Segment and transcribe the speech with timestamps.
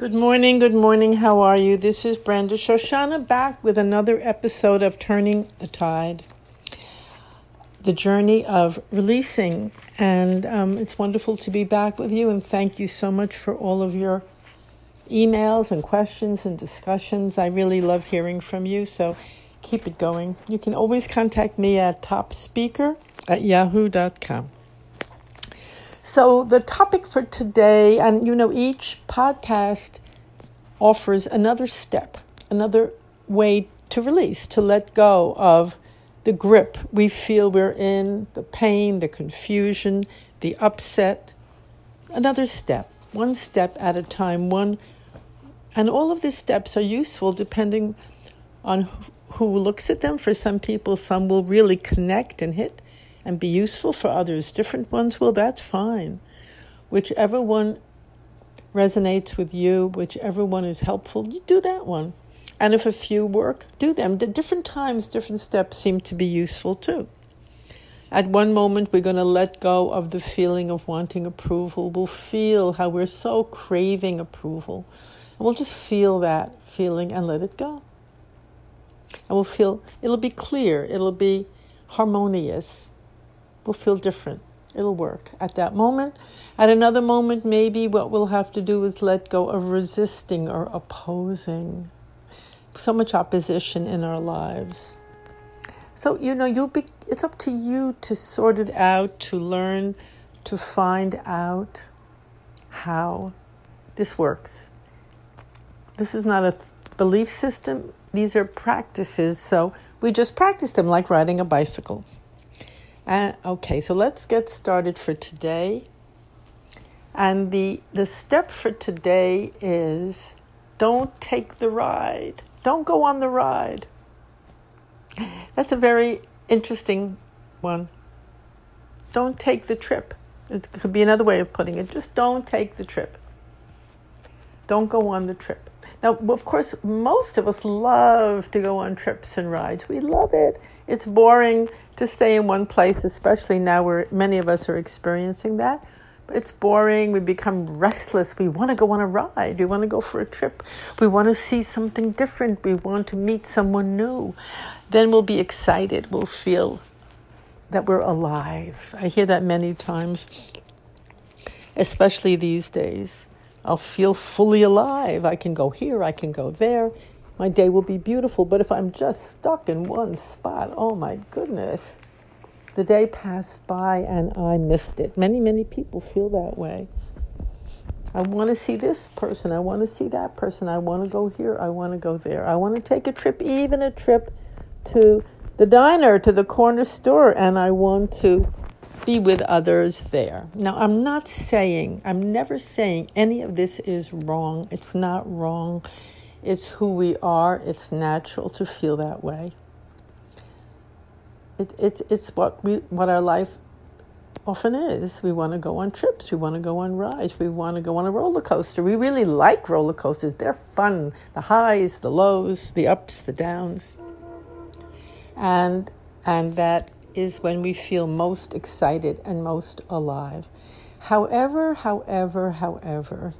[0.00, 1.16] Good morning, good morning.
[1.16, 1.76] How are you?
[1.76, 6.24] This is Brenda Shoshanna back with another episode of Turning the Tide,
[7.82, 9.72] the journey of releasing.
[9.98, 12.30] And um, it's wonderful to be back with you.
[12.30, 14.22] And thank you so much for all of your
[15.10, 17.36] emails and questions and discussions.
[17.36, 18.86] I really love hearing from you.
[18.86, 19.18] So
[19.60, 20.34] keep it going.
[20.48, 22.96] You can always contact me at topspeaker
[23.28, 24.48] at yahoo.com.
[26.02, 29.98] So, the topic for today, and you know, each podcast
[30.80, 32.16] offers another step,
[32.48, 32.90] another
[33.28, 35.76] way to release, to let go of
[36.24, 40.06] the grip we feel we're in, the pain, the confusion,
[40.40, 41.34] the upset.
[42.08, 44.78] Another step, one step at a time, one.
[45.76, 47.94] And all of these steps are useful depending
[48.64, 48.88] on
[49.32, 50.16] who looks at them.
[50.18, 52.80] For some people, some will really connect and hit
[53.24, 54.52] and be useful for others.
[54.52, 56.20] Different ones well, that's fine.
[56.88, 57.78] Whichever one
[58.74, 62.12] resonates with you, whichever one is helpful, you do that one.
[62.58, 64.18] And if a few work, do them.
[64.18, 67.08] The different times, different steps seem to be useful too.
[68.12, 71.90] At one moment, we're going to let go of the feeling of wanting approval.
[71.90, 74.84] We'll feel how we're so craving approval.
[75.38, 77.82] And we'll just feel that feeling and let it go.
[79.12, 81.46] And we'll feel, it'll be clear, it'll be
[81.86, 82.89] harmonious,
[83.64, 84.40] will feel different.
[84.74, 86.16] It'll work at that moment.
[86.56, 90.68] At another moment, maybe what we'll have to do is let go of resisting or
[90.72, 91.90] opposing.
[92.76, 94.96] So much opposition in our lives.
[95.94, 99.94] So, you know, you'll be, it's up to you to sort it out, to learn,
[100.44, 101.84] to find out
[102.68, 103.32] how
[103.96, 104.70] this works.
[105.98, 106.56] This is not a
[106.96, 109.38] belief system, these are practices.
[109.38, 112.04] So we just practice them like riding a bicycle.
[113.10, 115.82] Okay, so let's get started for today.
[117.12, 120.36] And the, the step for today is
[120.78, 122.42] don't take the ride.
[122.62, 123.88] Don't go on the ride.
[125.56, 127.16] That's a very interesting
[127.60, 127.88] one.
[129.12, 130.14] Don't take the trip.
[130.48, 131.90] It could be another way of putting it.
[131.90, 133.18] Just don't take the trip.
[134.68, 135.69] Don't go on the trip.
[136.02, 139.88] Now, of course, most of us love to go on trips and rides.
[139.88, 140.60] We love it.
[140.86, 145.58] It's boring to stay in one place, especially now where many of us are experiencing
[145.58, 145.86] that.
[146.32, 147.12] It's boring.
[147.12, 148.38] We become restless.
[148.38, 149.58] We want to go on a ride.
[149.58, 150.62] We want to go for a trip.
[151.00, 152.64] We want to see something different.
[152.64, 154.34] We want to meet someone new.
[154.90, 156.10] Then we'll be excited.
[156.10, 156.80] We'll feel
[157.70, 158.94] that we're alive.
[158.98, 160.28] I hear that many times,
[161.76, 163.26] especially these days.
[163.64, 165.24] I'll feel fully alive.
[165.24, 166.90] I can go here, I can go there.
[167.38, 168.44] My day will be beautiful.
[168.44, 171.98] But if I'm just stuck in one spot, oh my goodness,
[172.74, 175.16] the day passed by and I missed it.
[175.16, 176.88] Many, many people feel that way.
[178.12, 179.52] I want to see this person.
[179.52, 180.68] I want to see that person.
[180.68, 181.56] I want to go here.
[181.58, 182.46] I want to go there.
[182.46, 184.34] I want to take a trip, even a trip
[184.92, 185.22] to
[185.58, 188.52] the diner, to the corner store, and I want to
[189.10, 190.46] be with others there.
[190.54, 194.66] Now, I'm not saying, I'm never saying any of this is wrong.
[194.70, 195.84] It's not wrong.
[196.44, 197.60] It's who we are.
[197.64, 199.50] It's natural to feel that way.
[201.58, 203.50] It, it's it's what we what our life
[204.46, 205.22] often is.
[205.24, 206.30] We want to go on trips.
[206.30, 207.38] We want to go on rides.
[207.38, 208.82] We want to go on a roller coaster.
[208.82, 210.34] We really like roller coasters.
[210.34, 211.12] They're fun.
[211.34, 213.96] The highs, the lows, the ups, the downs.
[215.36, 215.90] And
[216.24, 220.48] and that is when we feel most excited and most alive.
[221.00, 223.34] However, however, however,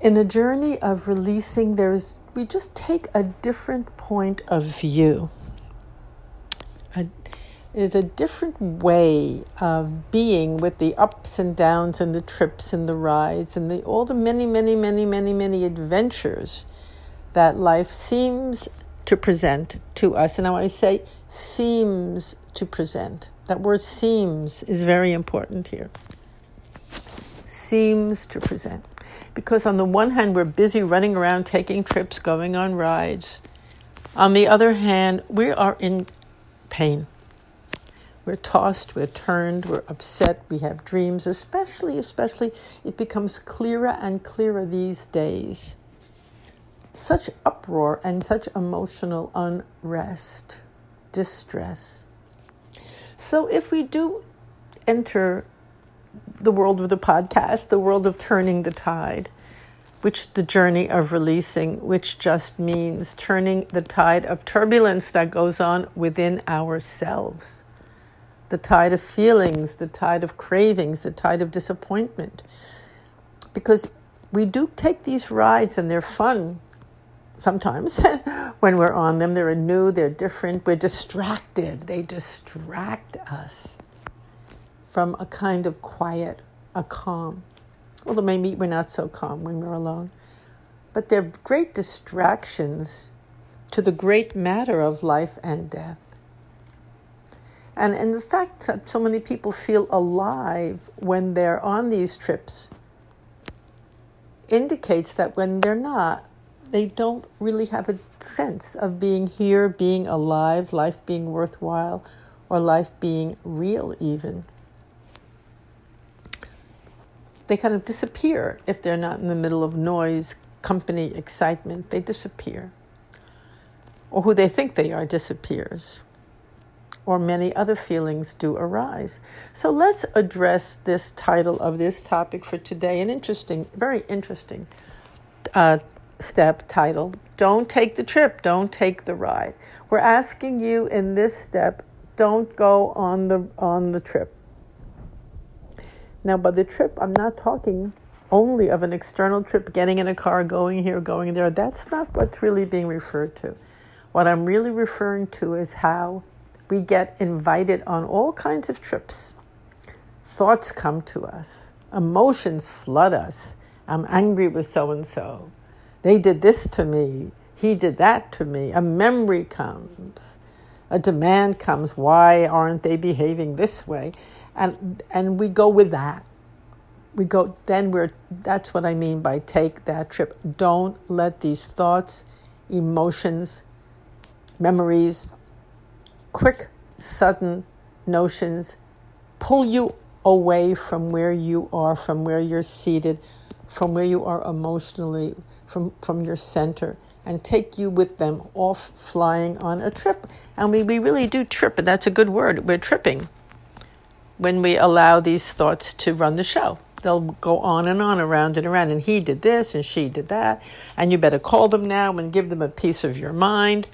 [0.00, 5.30] in the journey of releasing, there's we just take a different point of view.
[6.96, 7.06] A,
[7.74, 12.88] is a different way of being with the ups and downs and the trips and
[12.88, 16.66] the rides and the all the many, many, many, many, many adventures
[17.32, 18.68] that life seems
[19.04, 20.38] to present to us.
[20.38, 23.30] And now I say seems to present.
[23.46, 25.90] That word seems is very important here.
[27.44, 28.84] Seems to present.
[29.34, 33.40] Because on the one hand, we're busy running around, taking trips, going on rides.
[34.16, 36.06] On the other hand, we are in
[36.68, 37.06] pain.
[38.24, 42.52] We're tossed, we're turned, we're upset, we have dreams, especially, especially,
[42.84, 45.76] it becomes clearer and clearer these days.
[47.02, 50.58] Such uproar and such emotional unrest,
[51.12, 52.06] distress.
[53.16, 54.22] So if we do
[54.86, 55.44] enter
[56.40, 59.28] the world of the podcast, the world of turning the tide,
[60.02, 65.60] which the journey of releasing, which just means turning the tide of turbulence that goes
[65.60, 67.64] on within ourselves,
[68.48, 72.42] the tide of feelings, the tide of cravings, the tide of disappointment.
[73.52, 73.88] Because
[74.32, 76.60] we do take these rides and they're fun
[77.40, 77.98] sometimes
[78.60, 79.32] when we're on them.
[79.32, 81.82] They're new, they're different, we're distracted.
[81.82, 83.76] They distract us
[84.90, 86.42] from a kind of quiet,
[86.74, 87.42] a calm.
[88.06, 90.10] Although maybe we're not so calm when we're alone.
[90.92, 93.10] But they're great distractions
[93.70, 95.98] to the great matter of life and death.
[97.76, 102.68] And, and the fact that so many people feel alive when they're on these trips
[104.48, 106.24] indicates that when they're not,
[106.70, 112.04] they don't really have a sense of being here, being alive, life being worthwhile,
[112.48, 114.44] or life being real, even.
[117.46, 121.90] They kind of disappear if they're not in the middle of noise, company, excitement.
[121.90, 122.72] They disappear.
[124.10, 126.00] Or who they think they are disappears
[127.06, 129.20] or many other feelings do arise.
[129.52, 133.00] So let's address this title of this topic for today.
[133.00, 134.66] An interesting, very interesting
[135.54, 135.78] uh,
[136.22, 139.54] step title Don't take the trip, don't take the ride.
[139.88, 141.84] We're asking you in this step,
[142.16, 144.34] don't go on the, on the trip.
[146.22, 147.92] Now, by the trip, I'm not talking
[148.30, 151.50] only of an external trip, getting in a car, going here, going there.
[151.50, 153.56] That's not what's really being referred to.
[154.12, 156.22] What I'm really referring to is how
[156.68, 159.34] we get invited on all kinds of trips.
[160.24, 163.56] Thoughts come to us, emotions flood us.
[163.88, 165.50] I'm angry with so and so.
[166.02, 167.32] They did this to me.
[167.54, 168.72] He did that to me.
[168.72, 170.38] A memory comes.
[170.88, 171.96] A demand comes.
[171.96, 174.12] Why aren't they behaving this way?
[174.56, 176.24] And and we go with that.
[177.14, 180.38] We go then we're that's what I mean by take that trip.
[180.56, 182.24] Don't let these thoughts,
[182.68, 183.62] emotions,
[184.58, 185.28] memories,
[186.32, 186.68] quick,
[186.98, 187.64] sudden
[188.06, 188.76] notions
[189.38, 189.94] pull you
[190.24, 193.18] away from where you are, from where you're seated,
[193.68, 195.34] from where you are emotionally,
[195.70, 200.26] from, from your center, and take you with them off flying on a trip.
[200.56, 202.66] And we, we really do trip, and that's a good word.
[202.66, 203.28] We're tripping
[204.38, 206.78] when we allow these thoughts to run the show.
[207.02, 210.28] They'll go on and on around and around, and he did this and she did
[210.28, 210.62] that,
[210.96, 213.86] and you better call them now and give them a piece of your mind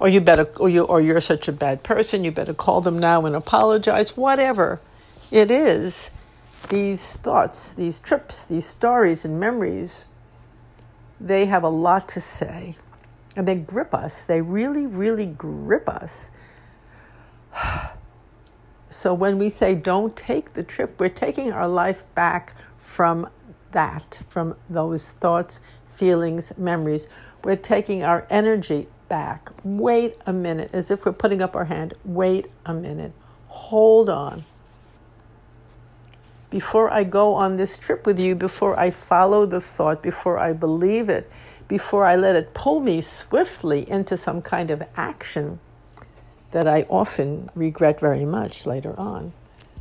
[0.00, 2.98] or you better or you or you're such a bad person you better call them
[2.98, 4.80] now and apologize whatever
[5.30, 6.10] it is
[6.68, 10.04] these thoughts these trips these stories and memories
[11.20, 12.74] they have a lot to say
[13.36, 16.30] and they grip us they really really grip us
[18.90, 23.28] so when we say don't take the trip we're taking our life back from
[23.72, 25.60] that from those thoughts
[25.90, 27.08] feelings memories
[27.44, 29.50] we're taking our energy back.
[29.64, 31.94] Wait a minute, as if we're putting up our hand.
[32.04, 33.12] Wait a minute.
[33.48, 34.44] Hold on.
[36.50, 40.52] Before I go on this trip with you, before I follow the thought, before I
[40.52, 41.30] believe it,
[41.66, 45.60] before I let it pull me swiftly into some kind of action
[46.52, 49.32] that I often regret very much later on,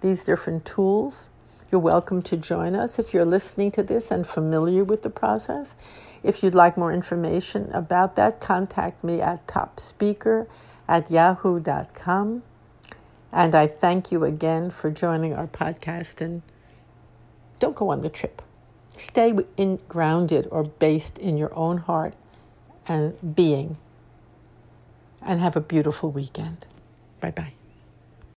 [0.00, 1.28] these different tools.
[1.70, 5.74] You're welcome to join us if you're listening to this and familiar with the process.
[6.22, 10.46] If you'd like more information about that, contact me at topspeaker
[10.86, 12.44] at yahoo.com.
[13.32, 16.20] And I thank you again for joining our podcast.
[16.20, 16.42] And
[17.58, 18.42] don't go on the trip.
[18.96, 22.14] Stay in, grounded or based in your own heart
[22.86, 23.76] and being.
[25.20, 26.64] And have a beautiful weekend.
[27.20, 27.55] Bye bye.